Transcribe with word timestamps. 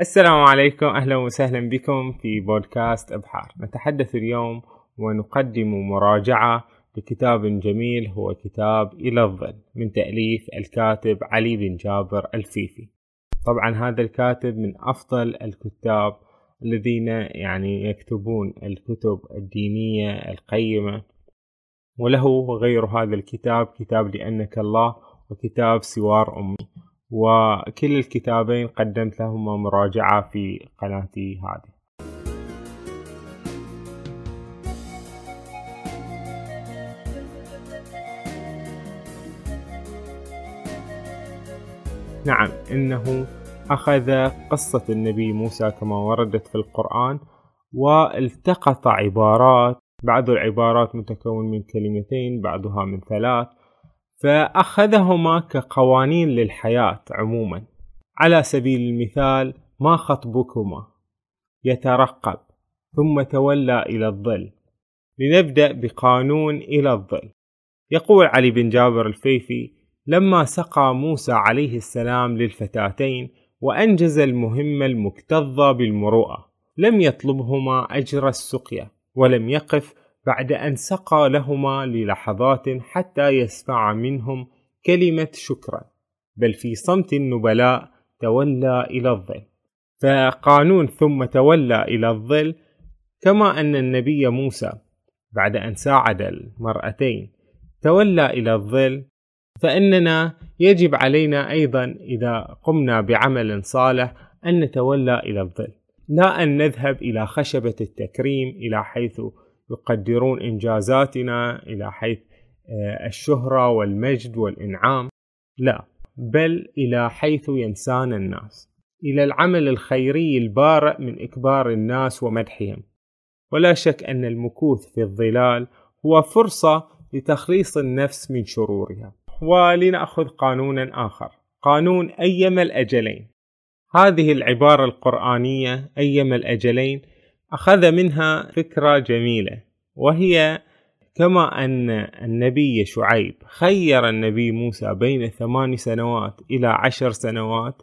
السلام 0.00 0.40
عليكم 0.40 0.86
أهلا 0.86 1.16
وسهلا 1.16 1.68
بكم 1.68 2.12
في 2.12 2.40
بودكاست 2.40 3.12
أبحار. 3.12 3.52
نتحدث 3.60 4.14
اليوم 4.14 4.62
ونقدم 4.98 5.74
مراجعة 5.74 6.64
لكتاب 6.96 7.60
جميل 7.60 8.08
هو 8.08 8.34
كتاب 8.34 8.92
إلى 8.94 9.24
الظل 9.24 9.54
من 9.74 9.92
تأليف 9.92 10.46
الكاتب 10.54 11.18
علي 11.22 11.56
بن 11.56 11.76
جابر 11.76 12.26
الفيفي. 12.34 12.88
طبعا 13.46 13.74
هذا 13.74 14.02
الكاتب 14.02 14.58
من 14.58 14.72
أفضل 14.80 15.36
الكتاب 15.42 16.16
الذين 16.62 17.08
يعني 17.30 17.84
يكتبون 17.84 18.54
الكتب 18.62 19.20
الدينية 19.36 20.10
القيمة 20.12 21.02
وله 21.98 22.56
غير 22.56 22.86
هذا 22.86 23.14
الكتاب 23.14 23.66
كتاب 23.66 24.16
لأنك 24.16 24.58
الله 24.58 24.96
وكتاب 25.30 25.82
سوار 25.82 26.38
أمي. 26.40 26.56
وكل 27.10 27.98
الكتابين 27.98 28.66
قدمت 28.66 29.20
لهما 29.20 29.56
مراجعة 29.56 30.30
في 30.30 30.68
قناتي 30.78 31.40
هذه. 31.44 31.80
نعم 42.26 42.48
إنه 42.70 43.26
أخذ 43.70 44.28
قصة 44.50 44.82
النبي 44.88 45.32
موسى 45.32 45.70
كما 45.70 45.96
وردت 45.96 46.46
في 46.46 46.54
القرآن 46.54 47.18
والتقط 47.72 48.86
عبارات 48.86 49.78
بعض 50.02 50.30
العبارات 50.30 50.96
متكون 50.96 51.50
من 51.50 51.62
كلمتين 51.62 52.40
بعضها 52.40 52.84
من 52.84 53.00
ثلاث 53.00 53.46
فأخذهما 54.22 55.40
كقوانين 55.40 56.28
للحياة 56.28 57.04
عموما. 57.10 57.62
على 58.18 58.42
سبيل 58.42 58.80
المثال 58.80 59.54
ما 59.80 59.96
خطبكما؟ 59.96 60.86
يترقب 61.64 62.38
ثم 62.96 63.22
تولى 63.22 63.82
إلى 63.82 64.08
الظل. 64.08 64.50
لنبدأ 65.18 65.72
بقانون 65.72 66.56
إلى 66.56 66.92
الظل. 66.92 67.30
يقول 67.90 68.26
علي 68.26 68.50
بن 68.50 68.68
جابر 68.68 69.06
الفيفي 69.06 69.72
لما 70.06 70.44
سقى 70.44 70.94
موسى 70.94 71.32
عليه 71.32 71.76
السلام 71.76 72.38
للفتاتين 72.38 73.30
وأنجز 73.60 74.18
المهمة 74.18 74.86
المكتظة 74.86 75.72
بالمروءة 75.72 76.50
لم 76.76 77.00
يطلبهما 77.00 77.86
أجر 77.90 78.28
السقيا 78.28 78.90
ولم 79.14 79.48
يقف 79.48 79.94
بعد 80.26 80.52
أن 80.52 80.76
سقى 80.76 81.28
لهما 81.30 81.86
للحظات 81.86 82.64
حتى 82.80 83.28
يسمع 83.28 83.92
منهم 83.92 84.46
كلمة 84.86 85.28
شكرا 85.34 85.80
بل 86.36 86.54
في 86.54 86.74
صمت 86.74 87.12
النبلاء 87.12 87.90
تولى 88.20 88.86
إلى 88.90 89.10
الظل. 89.10 89.42
فقانون 90.02 90.86
ثم 90.86 91.24
تولى 91.24 91.82
إلى 91.82 92.10
الظل 92.10 92.54
كما 93.20 93.60
أن 93.60 93.76
النبي 93.76 94.28
موسى 94.28 94.72
بعد 95.32 95.56
أن 95.56 95.74
ساعد 95.74 96.22
المرأتين 96.22 97.32
تولى 97.82 98.26
إلى 98.26 98.54
الظل 98.54 99.04
فإننا 99.60 100.36
يجب 100.60 100.94
علينا 100.94 101.50
أيضا 101.50 101.84
إذا 102.00 102.56
قمنا 102.62 103.00
بعمل 103.00 103.64
صالح 103.64 104.14
أن 104.46 104.60
نتولى 104.60 105.18
إلى 105.18 105.40
الظل. 105.40 105.72
لا 106.08 106.42
أن 106.42 106.56
نذهب 106.56 107.02
إلى 107.02 107.26
خشبة 107.26 107.74
التكريم 107.80 108.48
إلى 108.48 108.84
حيث 108.84 109.20
يقدرون 109.70 110.42
إنجازاتنا 110.42 111.62
إلى 111.62 111.92
حيث 111.92 112.18
آه، 112.68 113.06
الشهرة 113.06 113.68
والمجد 113.68 114.36
والإنعام. 114.36 115.08
لا 115.58 115.84
بل 116.16 116.68
إلى 116.78 117.10
حيث 117.10 117.48
ينسانا 117.48 118.16
الناس 118.16 118.70
إلى 119.04 119.24
العمل 119.24 119.68
الخيري 119.68 120.38
البارئ 120.38 121.00
من 121.02 121.22
إكبار 121.22 121.70
الناس 121.70 122.22
ومدحهم. 122.22 122.82
ولا 123.52 123.74
شك 123.74 124.04
أن 124.04 124.24
المكوث 124.24 124.94
في 124.94 125.02
الظلال 125.02 125.66
هو 126.06 126.22
فرصة 126.22 126.88
لتخليص 127.12 127.76
النفس 127.76 128.30
من 128.30 128.44
شرورها. 128.44 129.12
ولنأخذ 129.42 130.28
قانونا 130.28 131.06
آخر 131.06 131.30
قانون 131.62 132.10
أيما 132.10 132.62
الأجلين. 132.62 133.30
هذه 133.94 134.32
العبارة 134.32 134.84
القرآنية 134.84 135.90
أيما 135.98 136.36
الأجلين 136.36 137.02
أخذ 137.52 137.92
منها 137.92 138.52
فكرة 138.52 138.98
جميلة. 138.98 139.69
وهي 139.94 140.62
كما 141.14 141.64
أن 141.64 141.90
النبي 141.90 142.84
شعيب 142.84 143.34
خير 143.46 144.08
النبي 144.08 144.52
موسى 144.52 144.94
بين 144.94 145.28
ثمان 145.28 145.76
سنوات 145.76 146.40
إلى 146.50 146.66
عشر 146.66 147.10
سنوات 147.10 147.82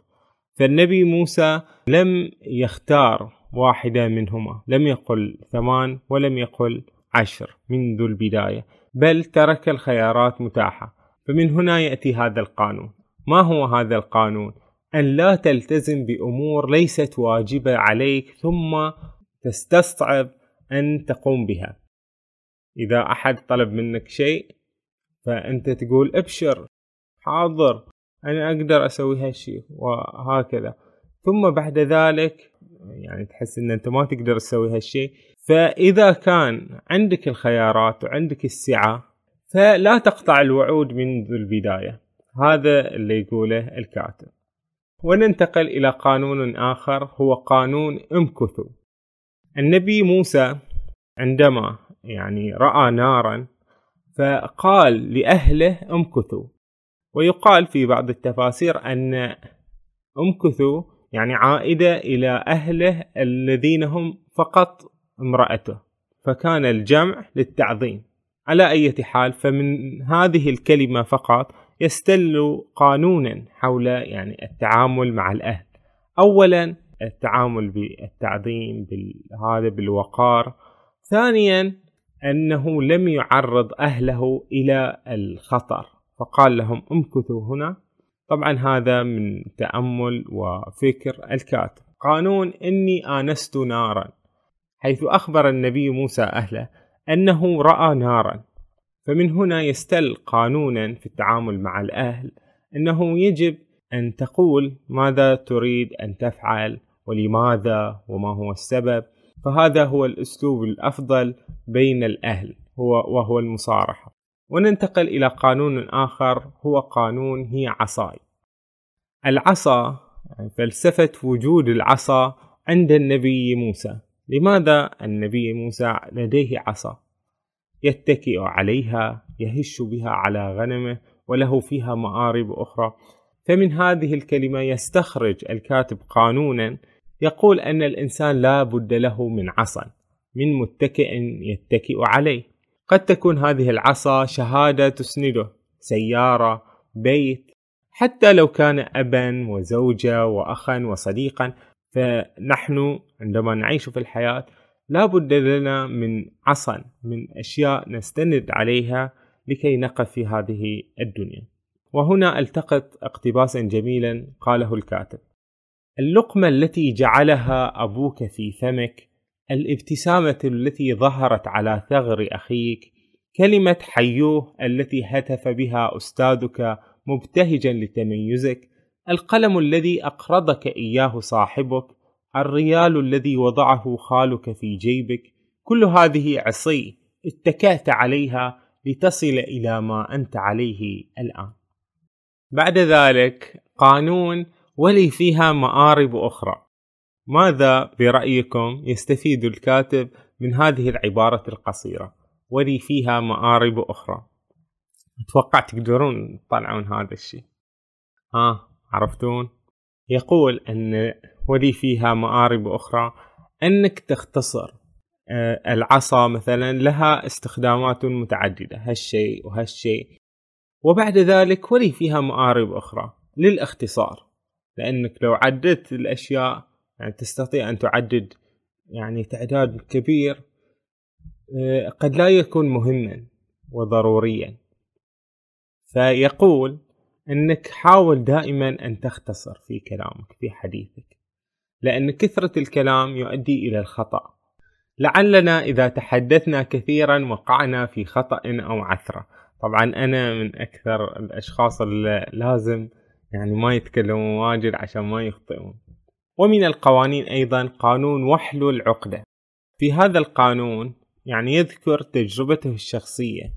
فالنبي 0.58 1.04
موسى 1.04 1.60
لم 1.86 2.30
يختار 2.46 3.32
واحدة 3.52 4.08
منهما 4.08 4.62
لم 4.68 4.86
يقل 4.86 5.38
ثمان 5.52 5.98
ولم 6.08 6.38
يقل 6.38 6.84
عشر 7.14 7.56
منذ 7.68 8.00
البداية 8.00 8.64
بل 8.94 9.24
ترك 9.24 9.68
الخيارات 9.68 10.40
متاحة. 10.40 10.94
فمن 11.28 11.50
هنا 11.50 11.80
يأتي 11.80 12.14
هذا 12.14 12.40
القانون. 12.40 12.90
ما 13.26 13.40
هو 13.40 13.64
هذا 13.64 13.96
القانون؟ 13.96 14.52
أن 14.94 15.04
لا 15.04 15.34
تلتزم 15.34 16.06
بأمور 16.06 16.70
ليست 16.70 17.18
واجبة 17.18 17.76
عليك 17.76 18.34
ثم 18.40 18.90
تستصعب 19.44 20.30
أن 20.72 21.04
تقوم 21.08 21.46
بها. 21.46 21.76
إذا 22.78 23.02
أحد 23.02 23.46
طلب 23.46 23.72
منك 23.72 24.08
شيء 24.08 24.56
فأنت 25.26 25.70
تقول 25.70 26.12
ابشر 26.14 26.66
حاضر 27.20 27.84
أنا 28.24 28.48
أقدر 28.48 28.86
أسوي 28.86 29.20
هالشيء 29.20 29.64
وهكذا. 29.70 30.74
ثم 31.24 31.50
بعد 31.50 31.78
ذلك 31.78 32.52
يعني 32.90 33.26
تحس 33.26 33.58
أن 33.58 33.70
أنت 33.70 33.88
ما 33.88 34.04
تقدر 34.04 34.38
تسوي 34.38 34.70
هالشيء 34.70 35.12
فإذا 35.48 36.12
كان 36.12 36.80
عندك 36.90 37.28
الخيارات 37.28 38.04
وعندك 38.04 38.44
السعة 38.44 39.04
فلا 39.54 39.98
تقطع 39.98 40.40
الوعود 40.40 40.92
منذ 40.92 41.32
البداية. 41.32 42.00
هذا 42.42 42.94
اللي 42.94 43.20
يقوله 43.20 43.78
الكاتب. 43.78 44.28
وننتقل 45.04 45.66
إلى 45.66 45.90
قانون 45.90 46.56
آخر 46.56 47.04
هو 47.04 47.34
قانون 47.34 48.00
امكثوا. 48.12 48.68
النبي 49.58 50.02
موسى 50.02 50.56
عندما 51.18 51.78
يعني 52.08 52.54
رأى 52.54 52.90
نارا 52.90 53.46
فقال 54.18 55.14
لأهله 55.14 55.78
امكثوا. 55.90 56.44
ويقال 57.14 57.66
في 57.66 57.86
بعض 57.86 58.10
التفاسير 58.10 58.84
أن 58.84 59.34
امكثوا 60.18 60.82
يعني 61.12 61.34
عائدة 61.34 61.96
إلى 61.96 62.44
أهله 62.46 63.04
الذين 63.16 63.84
هم 63.84 64.18
فقط 64.36 64.82
امرأته 65.20 65.78
فكان 66.24 66.64
الجمع 66.64 67.24
للتعظيم. 67.36 68.02
على 68.46 68.70
أي 68.70 68.94
حال 69.02 69.32
فمن 69.32 70.02
هذه 70.02 70.50
الكلمة 70.50 71.02
فقط 71.02 71.52
يستل 71.80 72.64
قانونا 72.76 73.44
حول 73.50 73.86
يعني 73.86 74.36
التعامل 74.42 75.12
مع 75.12 75.32
الأهل. 75.32 75.64
أولا 76.18 76.76
التعامل 77.02 77.70
بالتعظيم 77.70 78.86
هذا 79.50 79.68
بالوقار. 79.68 80.54
ثانيا 81.10 81.87
أنه 82.24 82.82
لم 82.82 83.08
يعرض 83.08 83.72
أهله 83.80 84.46
إلى 84.52 84.96
الخطر. 85.08 85.86
فقال 86.18 86.56
لهم 86.56 86.82
امكثوا 86.92 87.42
هنا. 87.42 87.76
طبعا 88.28 88.52
هذا 88.52 89.02
من 89.02 89.44
تأمل 89.58 90.24
وفكر 90.32 91.32
الكاتب. 91.32 91.82
قانون 92.00 92.52
إني 92.64 93.06
آنست 93.06 93.56
نارا 93.56 94.08
حيث 94.78 95.04
أخبر 95.04 95.48
النبي 95.48 95.90
موسى 95.90 96.22
أهله 96.22 96.68
أنه 97.08 97.62
رأى 97.62 97.94
نارا. 97.94 98.44
فمن 99.06 99.30
هنا 99.30 99.62
يستل 99.62 100.14
قانونا 100.26 100.94
في 100.94 101.06
التعامل 101.06 101.60
مع 101.60 101.80
الأهل 101.80 102.32
أنه 102.76 103.18
يجب 103.18 103.56
أن 103.92 104.16
تقول 104.16 104.76
ماذا 104.88 105.34
تريد 105.34 105.92
أن 105.92 106.16
تفعل 106.16 106.80
ولماذا 107.06 108.00
وما 108.08 108.34
هو 108.34 108.50
السبب. 108.50 109.04
فهذا 109.44 109.84
هو 109.84 110.04
الأسلوب 110.04 110.64
الأفضل 110.64 111.34
بين 111.66 112.04
الأهل 112.04 112.54
هو 112.78 113.16
وهو 113.16 113.38
المصارحة. 113.38 114.12
وننتقل 114.48 115.08
إلى 115.08 115.26
قانون 115.26 115.88
آخر 115.88 116.50
هو 116.66 116.80
قانون 116.80 117.44
هي 117.44 117.66
عصاي. 117.66 118.18
العصا 119.26 119.96
يعني 120.30 120.50
فلسفة 120.50 121.12
وجود 121.22 121.68
العصا 121.68 122.34
عند 122.68 122.92
النبي 122.92 123.54
موسى. 123.54 123.98
لماذا 124.28 124.90
النبي 125.02 125.52
موسى 125.52 125.94
لديه 126.12 126.58
عصا؟ 126.66 126.98
يتكئ 127.82 128.38
عليها 128.38 129.22
يهش 129.40 129.82
بها 129.82 130.10
على 130.10 130.56
غنمه 130.56 130.98
وله 131.28 131.60
فيها 131.60 131.94
مآرب 131.94 132.52
أخرى. 132.52 132.92
فمن 133.48 133.72
هذه 133.72 134.14
الكلمة 134.14 134.60
يستخرج 134.60 135.44
الكاتب 135.50 135.98
قانونا 136.08 136.76
يقول 137.20 137.60
أن 137.60 137.82
الإنسان 137.82 138.42
لا 138.42 138.62
بد 138.62 138.94
له 138.94 139.28
من 139.28 139.50
عصا 139.50 139.90
من 140.34 140.52
متكئ 140.52 141.14
يتكئ 141.42 141.96
عليه. 141.98 142.42
قد 142.88 143.04
تكون 143.04 143.38
هذه 143.38 143.70
العصا 143.70 144.24
شهادة 144.24 144.88
تسنده 144.88 145.48
سيارة 145.80 146.62
بيت. 146.94 147.50
حتى 147.90 148.32
لو 148.32 148.48
كان 148.48 148.86
أبا 148.96 149.48
وزوجة 149.48 150.26
وأخا 150.26 150.86
وصديقا 150.86 151.52
فنحن 151.90 152.98
عندما 153.20 153.54
نعيش 153.54 153.88
في 153.88 153.98
الحياة 153.98 154.46
لا 154.88 155.06
بد 155.06 155.32
لنا 155.32 155.86
من 155.86 156.24
عصا 156.46 156.84
من 157.04 157.26
أشياء 157.36 157.90
نستند 157.90 158.46
عليها 158.50 159.12
لكي 159.48 159.76
نقف 159.76 160.10
في 160.10 160.26
هذه 160.26 160.82
الدنيا. 161.00 161.42
وهنا 161.92 162.38
ألتقط 162.38 162.98
اقتباسا 163.02 163.60
جميلا 163.60 164.26
قاله 164.40 164.74
الكاتب. 164.74 165.18
اللقمة 165.98 166.48
التي 166.48 166.92
جعلها 166.92 167.84
أبوك 167.84 168.24
في 168.24 168.52
فمك 168.52 169.08
الابتسامة 169.50 170.38
التي 170.44 170.94
ظهرت 170.94 171.48
على 171.48 171.82
ثغر 171.90 172.28
أخيك 172.32 172.92
كلمة 173.36 173.76
حيوه 173.80 174.54
التي 174.62 175.04
هتف 175.04 175.48
بها 175.48 175.96
أستاذك 175.96 176.78
مبتهجا 177.06 177.72
لتميزك 177.72 178.68
القلم 179.08 179.58
الذي 179.58 180.04
أقرضك 180.04 180.66
إياه 180.66 181.20
صاحبك 181.20 181.86
الريال 182.36 182.96
الذي 183.00 183.36
وضعه 183.36 183.96
خالك 183.96 184.52
في 184.52 184.76
جيبك 184.76 185.22
كل 185.62 185.84
هذه 185.84 186.40
عصي 186.40 186.98
اتكأت 187.26 187.88
عليها 187.88 188.58
لتصل 188.86 189.26
إلى 189.26 189.80
ما 189.80 190.14
أنت 190.14 190.36
عليه 190.36 191.04
الآن. 191.18 191.52
بعد 192.50 192.78
ذلك 192.78 193.62
قانون 193.76 194.46
ولي 194.78 195.10
فيها 195.10 195.52
مآرب 195.52 196.16
أخرى. 196.16 196.66
ماذا 197.26 197.90
برأيكم 197.98 198.82
يستفيد 198.84 199.44
الكاتب 199.44 200.10
من 200.40 200.54
هذه 200.54 200.88
العبارة 200.88 201.42
القصيرة؟ 201.48 202.14
ولي 202.50 202.78
فيها 202.78 203.20
مآرب 203.20 203.78
أخرى. 203.78 204.26
أتوقع 205.20 205.60
تقدرون 205.60 206.40
تطلعون 206.46 206.84
هذا 206.84 207.12
الشيء. 207.12 207.44
ها 208.34 208.68
عرفتون؟ 208.92 209.48
يقول 210.08 210.60
أن 210.68 211.14
ولي 211.48 211.72
فيها 211.72 212.14
مآرب 212.14 212.68
أخرى 212.68 213.12
أنك 213.62 213.98
تختصر 213.98 214.78
آه، 215.30 215.72
العصا 215.72 216.28
مثلا 216.28 216.72
لها 216.72 217.26
استخدامات 217.26 218.04
متعددة 218.04 218.76
هالشيء 218.76 219.46
وهالشيء. 219.46 220.18
وبعد 220.82 221.18
ذلك 221.18 221.72
ولي 221.72 221.92
فيها 221.92 222.20
مآرب 222.20 222.72
أخرى 222.72 223.12
للاختصار. 223.36 224.27
لأنك 224.78 225.22
لو 225.22 225.34
عددت 225.34 225.92
الأشياء 225.92 226.64
يعني 227.00 227.12
تستطيع 227.12 227.70
أن 227.70 227.78
تعدد 227.78 228.34
يعني 228.90 229.24
تعداد 229.24 229.80
كبير 229.88 230.40
آه، 231.56 231.88
قد 231.88 232.16
لا 232.16 232.28
يكون 232.28 232.68
مهما 232.68 233.24
وضروريا. 233.72 234.56
فيقول 235.86 236.78
أنك 237.30 237.66
حاول 237.66 238.24
دائما 238.24 238.68
أن 238.68 239.00
تختصر 239.00 239.54
في 239.66 239.80
كلامك 239.80 240.32
في 240.40 240.50
حديثك 240.50 241.16
لأن 241.82 242.10
كثرة 242.10 242.58
الكلام 242.58 243.16
يؤدي 243.16 243.68
إلى 243.68 243.78
الخطأ. 243.78 244.34
لعلنا 244.98 245.62
إذا 245.62 245.88
تحدثنا 245.88 246.62
كثيرا 246.62 247.24
وقعنا 247.24 247.86
في 247.86 248.04
خطأ 248.04 248.40
أو 248.46 248.80
عثرة. 248.80 249.26
طبعا 249.62 249.84
أنا 249.84 250.34
من 250.34 250.56
أكثر 250.56 251.18
الأشخاص 251.18 251.80
اللي 251.80 252.26
لازم 252.32 252.88
يعني 253.32 253.52
ما 253.52 253.74
يتكلمون 253.74 254.38
واجد 254.38 254.74
عشان 254.74 255.02
ما 255.02 255.22
يخطئون. 255.22 255.74
ومن 256.38 256.64
القوانين 256.64 257.24
أيضا 257.24 257.66
قانون 257.66 258.22
وحل 258.22 258.62
العقدة. 258.62 259.22
في 259.78 259.92
هذا 259.92 260.18
القانون 260.18 260.94
يعني 261.26 261.54
يذكر 261.54 262.02
تجربته 262.02 262.70
الشخصية. 262.70 263.52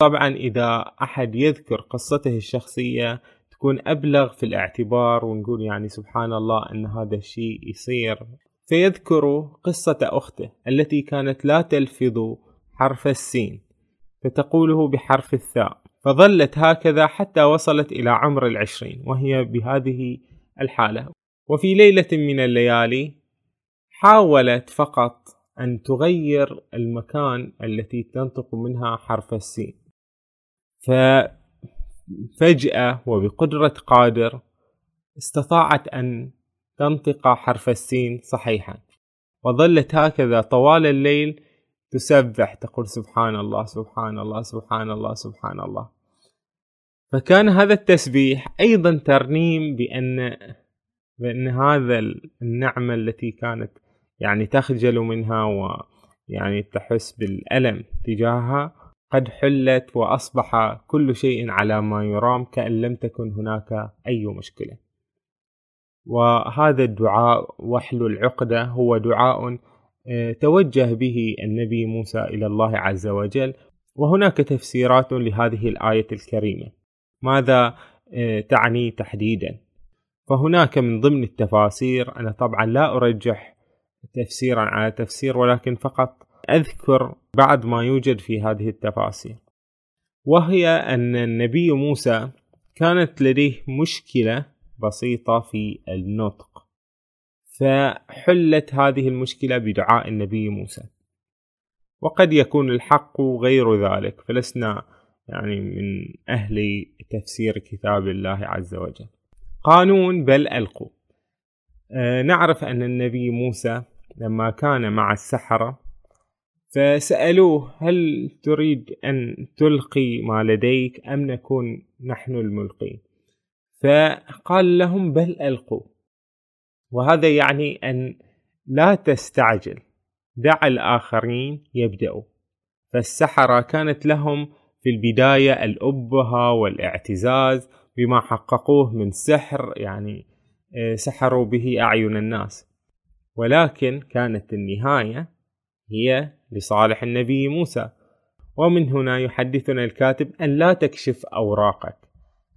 طبعا 0.00 0.28
إذا 0.28 0.84
أحد 1.02 1.34
يذكر 1.34 1.80
قصته 1.80 2.36
الشخصية 2.36 3.22
تكون 3.50 3.78
أبلغ 3.86 4.32
في 4.32 4.46
الاعتبار 4.46 5.24
ونقول 5.24 5.62
يعني 5.62 5.88
سبحان 5.88 6.32
الله 6.32 6.70
أن 6.72 6.86
هذا 6.86 7.16
الشيء 7.16 7.68
يصير. 7.70 8.18
فيذكر 8.66 9.52
قصة 9.64 9.98
أخته 10.02 10.50
التي 10.68 11.02
كانت 11.02 11.44
لا 11.44 11.62
تلفظ 11.62 12.36
حرف 12.74 13.06
السين. 13.06 13.62
فتقوله 14.24 14.88
بحرف 14.88 15.34
الثاء. 15.34 15.82
فظلت 16.04 16.58
هكذا 16.58 17.06
حتى 17.06 17.42
وصلت 17.42 17.92
إلى 17.92 18.10
عمر 18.10 18.46
العشرين 18.46 19.02
وهي 19.06 19.44
بهذه 19.44 20.18
الحالة. 20.60 21.12
وفي 21.48 21.74
ليلة 21.74 22.08
من 22.12 22.40
الليالي 22.40 23.14
حاولت 23.90 24.70
فقط 24.70 25.28
أن 25.60 25.82
تغير 25.82 26.60
المكان 26.74 27.52
التي 27.64 28.02
تنطق 28.02 28.54
منها 28.54 28.96
حرف 28.96 29.34
السين. 29.34 29.78
ففجأة 32.38 33.02
وبقدرة 33.06 33.74
قادر 33.86 34.40
استطاعت 35.18 35.88
أن 35.88 36.30
تنطق 36.78 37.28
حرف 37.28 37.68
السين 37.68 38.20
صحيحا. 38.22 38.78
وظلت 39.44 39.94
هكذا 39.94 40.40
طوال 40.40 40.86
الليل 40.86 41.47
تسبح 41.90 42.54
تقول 42.54 42.86
سبحان 42.88 43.36
الله 43.36 43.64
سبحان 43.64 44.18
الله 44.18 44.42
سبحان 44.42 44.90
الله 44.90 45.14
سبحان 45.14 45.60
الله. 45.60 45.88
فكان 47.12 47.48
هذا 47.48 47.74
التسبيح 47.74 48.54
أيضا 48.60 48.96
ترنيم 48.96 49.76
بأن 49.76 50.36
بأن 51.18 51.48
هذا 51.48 51.98
النعمة 52.42 52.94
التي 52.94 53.30
كانت 53.30 53.70
يعني 54.20 54.46
تخجل 54.46 54.98
منها 54.98 55.44
ويعني 55.44 56.62
تحس 56.62 57.12
بالألم 57.12 57.84
تجاهها 58.04 58.74
قد 59.12 59.28
حلت 59.28 59.96
وأصبح 59.96 60.80
كل 60.86 61.14
شيء 61.14 61.50
على 61.50 61.80
ما 61.82 62.04
يرام 62.04 62.44
كأن 62.44 62.80
لم 62.80 62.96
تكن 62.96 63.32
هناك 63.32 63.92
أي 64.06 64.26
مشكلة. 64.26 64.76
وهذا 66.06 66.84
الدعاء 66.84 67.54
وحل 67.58 68.02
العقدة 68.06 68.64
هو 68.64 68.96
دعاء 68.98 69.58
توجه 70.40 70.94
به 70.94 71.36
النبي 71.42 71.86
موسى 71.86 72.20
إلى 72.20 72.46
الله 72.46 72.78
عز 72.78 73.06
وجل 73.06 73.54
وهناك 73.94 74.36
تفسيرات 74.36 75.12
لهذه 75.12 75.68
الآية 75.68 76.06
الكريمة. 76.12 76.70
ماذا 77.22 77.74
آه، 78.14 78.40
تعني 78.40 78.90
تحديدا؟ 78.90 79.58
فهناك 80.28 80.78
من 80.78 81.00
ضمن 81.00 81.22
التفاسير 81.22 82.16
أنا 82.16 82.30
طبعا 82.30 82.66
لا 82.66 82.96
أرجح 82.96 83.56
تفسيرا 84.14 84.60
على 84.60 84.90
تفسير 84.90 85.38
ولكن 85.38 85.74
فقط 85.74 86.26
أذكر 86.50 87.14
بعض 87.36 87.66
ما 87.66 87.82
يوجد 87.82 88.20
في 88.20 88.42
هذه 88.42 88.68
التفاسير. 88.68 89.36
وهي 90.24 90.68
أن 90.68 91.16
النبي 91.16 91.70
موسى 91.70 92.28
كانت 92.74 93.22
لديه 93.22 93.62
مشكلة 93.68 94.44
بسيطة 94.78 95.40
في 95.40 95.78
النطق. 95.88 96.57
فحلت 97.60 98.74
هذه 98.74 99.08
المشكلة 99.08 99.58
بدعاء 99.58 100.08
النبي 100.08 100.48
موسى. 100.48 100.82
وقد 102.00 102.32
يكون 102.32 102.70
الحق 102.70 103.20
غير 103.20 103.86
ذلك 103.86 104.20
فلسنا 104.20 104.82
يعني 105.28 105.60
من 105.60 106.14
أهل 106.28 106.86
تفسير 107.10 107.58
كتاب 107.58 108.08
الله 108.08 108.38
عز 108.42 108.74
وجل. 108.74 109.06
قانون 109.64 110.24
بل 110.24 110.48
ألقوا. 110.48 110.88
أه 111.92 112.22
نعرف 112.22 112.64
أن 112.64 112.82
النبي 112.82 113.30
موسى 113.30 113.82
لما 114.16 114.50
كان 114.50 114.92
مع 114.92 115.12
السحرة 115.12 115.80
فسألوه 116.74 117.74
هل 117.78 118.30
تريد 118.42 118.96
أن 119.04 119.46
تلقي 119.56 120.22
ما 120.22 120.42
لديك 120.42 121.08
أم 121.08 121.30
نكون 121.30 121.82
نحن 122.04 122.34
الملقين؟ 122.34 123.00
فقال 123.82 124.78
لهم 124.78 125.12
بل 125.12 125.36
ألقوا. 125.40 125.82
وهذا 126.90 127.36
يعني 127.36 127.76
أن 127.76 128.18
لا 128.66 128.94
تستعجل. 128.94 129.80
دع 130.36 130.66
الآخرين 130.66 131.64
يبدأوا. 131.74 132.22
فالسحرة 132.92 133.60
كانت 133.60 134.06
لهم 134.06 134.48
في 134.82 134.90
البداية 134.90 135.64
الأبهة 135.64 136.52
والاعتزاز 136.52 137.68
بما 137.96 138.20
حققوه 138.20 138.94
من 138.94 139.10
سحر 139.10 139.72
يعني 139.76 140.26
آه، 140.76 140.94
سحروا 140.94 141.44
به 141.44 141.80
أعين 141.80 142.16
الناس. 142.16 142.68
ولكن 143.36 144.00
كانت 144.10 144.52
النهاية 144.52 145.28
هي 145.90 146.32
لصالح 146.52 147.02
النبي 147.02 147.48
موسى. 147.48 147.90
ومن 148.56 148.88
هنا 148.88 149.18
يحدثنا 149.18 149.84
الكاتب 149.84 150.30
أن 150.40 150.56
لا 150.56 150.72
تكشف 150.72 151.26
أوراقك. 151.26 151.96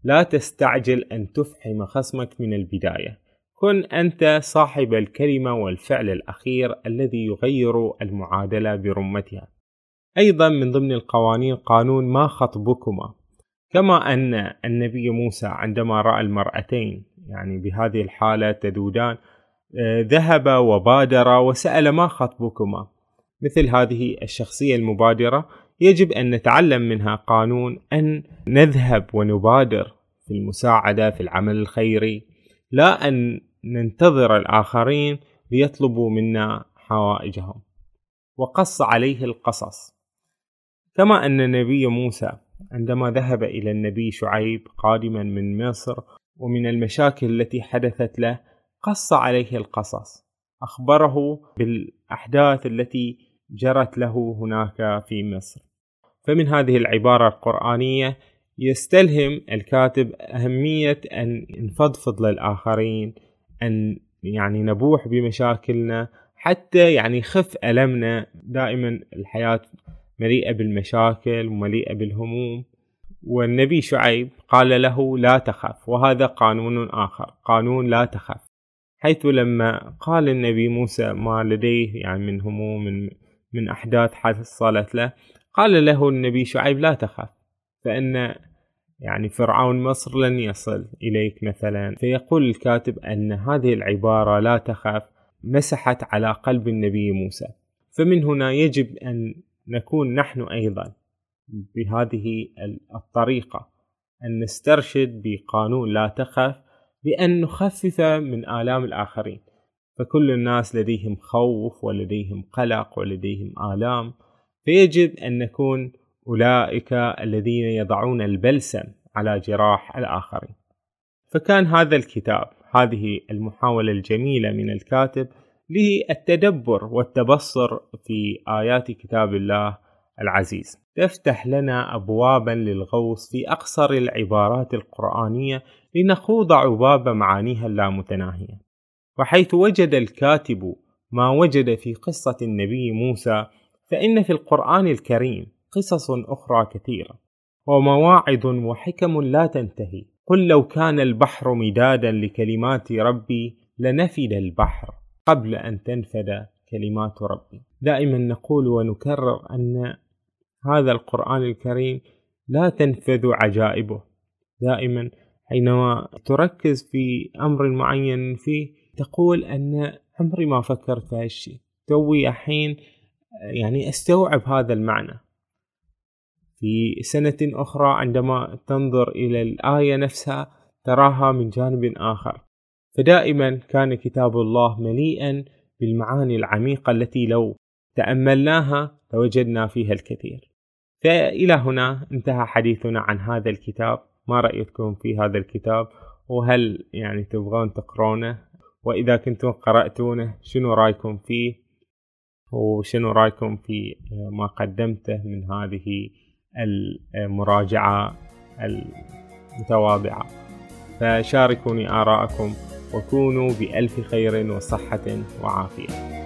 لا 0.04 0.24
تستعجل 0.24 1.04
أن 1.12 1.32
تفحم 1.32 1.86
خصمك 1.86 2.42
من 2.42 2.54
البداية. 2.54 3.20
كن 3.62 3.84
أنت 3.84 4.40
صاحب 4.44 4.94
الكلمة 4.94 5.54
والفعل 5.54 6.10
الأخير 6.10 6.76
الذي 6.86 7.26
يغير 7.26 8.02
المعادلة 8.02 8.76
برمتها. 8.76 9.48
أيضا 10.18 10.50
من 10.50 10.72
ضمن 10.72 10.92
القوانين 10.92 11.56
قانون 11.56 12.06
ما 12.06 12.28
خطبكما. 12.28 13.14
كما 13.74 14.14
أن 14.14 14.54
النبي 14.66 15.10
موسى 15.10 15.48
عندما 15.48 16.02
رأى 16.02 16.22
المرأتين 16.22 17.04
يعني 17.30 17.58
بهذه 17.58 18.02
الحالة 18.02 18.52
تذودان 18.52 19.18
آه، 19.80 20.02
ذهب 20.02 20.48
وبادر 20.48 21.28
وسأل 21.28 21.90
ما 21.90 22.08
خطبكما. 22.08 22.88
مثل 23.42 23.68
هذه 23.68 24.16
الشخصية 24.22 24.76
المبادرة 24.76 25.48
يجب 25.80 26.12
أن 26.12 26.30
نتعلم 26.30 26.82
منها 26.82 27.16
قانون 27.16 27.80
أن 27.94 28.24
نذهب 28.48 29.06
ونبادر 29.14 29.94
في 30.28 30.34
المساعدة 30.34 31.10
في 31.10 31.22
العمل 31.22 31.56
الخيري. 31.56 32.26
لا 32.72 33.08
أن 33.08 33.42
ننتظر 33.66 34.38
الآخرين 34.38 35.20
ليطلبوا 35.52 36.10
منا 36.10 36.66
حوائجهم. 36.76 37.62
وقص 38.38 38.82
عليه 38.82 39.24
القصص. 39.24 39.94
كما 40.96 41.26
أن 41.26 41.42
النبي 41.42 41.88
موسى 41.88 42.32
عندما 42.72 43.12
ذهب 43.12 43.44
إلى 43.44 43.72
النبي 43.72 44.12
شعيب 44.12 44.68
قادما 44.78 45.24
من 45.24 45.68
مصر 45.68 45.96
ومن 46.38 46.68
المشاكل 46.68 47.42
التي 47.42 47.62
حدثت 47.62 48.20
له 48.20 48.40
قص 48.84 49.14
عليه 49.14 49.58
القصص. 49.58 50.26
أخبره 50.64 51.40
بالأحداث 51.58 52.66
التي 52.66 53.18
جرت 53.50 53.98
له 53.98 54.38
هناك 54.40 55.04
في 55.08 55.36
مصر. 55.36 55.62
فمن 56.24 56.48
هذه 56.48 56.78
العبارة 56.78 57.28
القرآنية 57.28 58.18
يستلهم 58.58 59.42
الكاتب 59.52 60.12
أهمية 60.20 61.02
أن 61.12 61.48
نفضفض 61.50 62.22
للآخرين 62.22 63.14
أن 63.64 63.98
يعني 64.24 64.64
نبوح 64.64 65.08
بمشاكلنا 65.08 66.08
حتى 66.36 66.94
يعني 66.94 67.22
خف 67.22 67.56
ألمنا. 67.64 68.26
دائما 68.44 69.00
الحياة 69.16 69.62
مليئة 70.20 70.52
بالمشاكل 70.52 71.48
ومليئة 71.48 71.94
بالهموم. 71.94 72.64
والنبي 73.24 73.82
شعيب 73.82 74.30
قال 74.48 74.82
له 74.82 75.18
لا 75.18 75.38
تخف 75.38 75.90
وهذا 75.90 76.26
قانون 76.26 76.90
آخر 76.90 77.34
قانون 77.46 77.90
لا 77.90 78.06
تخف. 78.06 78.52
حيث 79.02 79.26
لما 79.26 79.94
قال 80.00 80.30
النبي 80.30 80.68
موسى 80.68 81.14
ما 81.14 81.44
لديه 81.44 82.02
يعني 82.02 82.32
من 82.32 82.42
هموم 82.42 82.84
من, 82.84 83.10
من 83.54 83.70
أحداث 83.70 84.14
حصلت 84.14 84.96
له 84.96 85.14
قال 85.54 85.86
له 85.86 86.10
النبي 86.10 86.46
شعيب 86.46 86.80
لا 86.80 86.94
تخف 86.94 87.30
فإن 87.86 88.36
يعني 89.02 89.30
فرعون 89.30 89.84
مصر 89.84 90.18
لن 90.18 90.40
يصل 90.40 90.88
إليك 91.04 91.44
مثلا. 91.44 91.96
فيقول 91.96 92.50
الكاتب 92.50 93.00
أن 93.00 93.32
هذه 93.32 93.74
العبارة 93.74 94.40
لا 94.40 94.58
تخف 94.58 95.04
مسحت 95.44 96.04
على 96.04 96.32
قلب 96.32 96.68
النبي 96.68 97.12
موسى. 97.12 97.48
فمن 97.98 98.24
هنا 98.24 98.52
يجب 98.52 98.98
أن 98.98 99.36
نكون 99.68 100.16
نحن 100.16 100.42
أيضا 100.42 100.94
بهذه 101.76 102.48
الطريقة 102.96 103.70
أن 104.24 104.40
نسترشد 104.44 105.22
بقانون 105.24 105.94
لا 105.94 106.08
تخف 106.18 106.56
بأن 107.04 107.42
نخفف 107.42 108.02
من 108.02 108.50
آلام 108.50 108.84
الآخرين. 108.84 109.40
فكل 110.00 110.32
الناس 110.32 110.76
لديهم 110.76 111.16
خوف 111.16 111.84
ولديهم 111.84 112.44
قلق 112.54 113.00
ولديهم 113.00 113.54
آلام. 113.74 114.14
فيجب 114.66 115.16
أن 115.16 115.38
نكون 115.38 115.92
أولئك 116.28 116.94
الذين 116.94 117.66
يضعون 117.66 118.22
البلسم 118.22 118.84
على 119.16 119.40
جراح 119.40 119.98
الآخرين. 119.98 120.56
فكان 121.34 121.66
هذا 121.66 121.96
الكتاب 121.96 122.50
هذه 122.76 123.20
المحاولة 123.32 123.92
الجميلة 123.92 124.52
من 124.52 124.70
الكاتب 124.70 125.28
للتدبر 125.70 126.86
والتبصر 126.86 127.78
في 127.78 128.38
آيات 128.48 128.92
كتاب 128.92 129.36
الله 129.36 129.78
العزيز. 130.22 130.78
تفتح 130.96 131.48
لنا 131.48 131.96
أبوابا 131.96 132.52
للغوص 132.52 133.32
في 133.32 133.52
أقصر 133.52 133.92
العبارات 133.92 134.74
القرآنية 134.74 135.64
لنخوض 135.96 136.54
عباب 136.54 137.10
معانيها 137.10 137.68
اللامتناهية. 137.68 138.72
وحيث 139.20 139.54
وجد 139.54 139.94
الكاتب 139.94 140.76
ما 141.12 141.30
وجد 141.30 141.76
في 141.76 141.94
قصة 141.94 142.38
النبي 142.42 142.92
موسى 142.92 143.46
فإن 143.92 144.24
في 144.24 144.32
القرآن 144.32 144.88
الكريم 144.88 145.61
قصص 145.72 146.12
أخرى 146.12 146.66
كثيرة 146.74 147.20
ومواعظ 147.68 148.46
وحكم 148.46 149.22
لا 149.22 149.46
تنتهي. 149.48 150.06
قل 150.28 150.48
لو 150.48 150.68
كان 150.68 151.00
البحر 151.00 151.54
مدادا 151.54 152.12
لكلمات 152.12 152.92
ربي 152.92 153.58
لنفد 153.80 154.32
البحر 154.32 154.94
قبل 155.26 155.56
أن 155.56 155.84
تنفد 155.84 156.48
كلمات 156.72 157.22
ربي. 157.22 157.62
دائما 157.82 158.18
نقول 158.18 158.68
ونكرر 158.68 159.54
أن 159.54 159.96
هذا 160.66 160.92
القرآن 160.92 161.44
الكريم 161.44 162.02
لا 162.48 162.70
تنفذ 162.70 163.22
عجائبه. 163.26 164.02
دائما 164.62 165.12
حينما 165.46 166.08
تركز 166.26 166.90
في 166.92 167.32
أمر 167.42 167.70
معين 167.70 168.36
فيه 168.36 168.74
تقول 168.98 169.44
أن 169.44 169.94
عمري 170.20 170.46
ما 170.46 170.62
فكرت 170.62 171.08
في 171.08 171.16
هالشيء 171.16 171.60
توي 171.88 172.28
الحين 172.28 172.78
يعني 173.54 173.90
أستوعب 173.90 174.48
هذا 174.48 174.74
المعنى. 174.74 175.20
في 176.62 176.96
سنة 177.02 177.38
أخرى 177.42 177.88
عندما 177.88 178.60
تنظر 178.68 179.10
إلى 179.12 179.42
الآية 179.42 179.96
نفسها 179.96 180.52
تراها 180.84 181.32
من 181.32 181.50
جانب 181.50 181.94
آخر. 181.98 182.42
فدائما 182.98 183.56
كان 183.56 183.96
كتاب 183.96 184.38
الله 184.38 184.82
مليئا 184.82 185.46
بالمعاني 185.80 186.36
العميقة 186.36 186.92
التي 186.92 187.26
لو 187.26 187.56
تأملناها 187.96 189.00
لوجدنا 189.14 189.68
فيها 189.68 189.94
الكثير. 189.94 190.52
فإلى 191.04 191.54
هنا 191.54 192.08
انتهى 192.12 192.46
حديثنا 192.46 193.00
عن 193.00 193.20
هذا 193.20 193.50
الكتاب. 193.50 194.00
ما 194.28 194.42
رأيكم 194.42 194.96
في 194.96 195.20
هذا 195.20 195.38
الكتاب؟ 195.38 195.88
وهل 196.28 196.86
يعني 196.94 197.24
تبغون 197.24 197.74
تقرونه؟ 197.74 198.40
وإذا 198.84 199.18
كنتم 199.18 199.52
قرأتونه 199.52 200.38
شنو 200.42 200.74
رأيكم 200.74 201.18
فيه؟ 201.18 201.56
وشنو 202.52 203.12
رأيكم 203.12 203.58
في 203.58 203.96
ما 204.32 204.48
قدمته 204.48 205.22
من 205.26 205.52
هذه 205.52 206.10
المراجعة 207.16 208.16
المتواضعة. 208.62 210.26
فشاركوني 211.00 211.90
آراءكم 211.90 212.54
وكونوا 212.94 213.54
بألف 213.60 214.00
خير 214.00 214.52
وصحة 214.52 215.18
وعافية. 215.44 216.21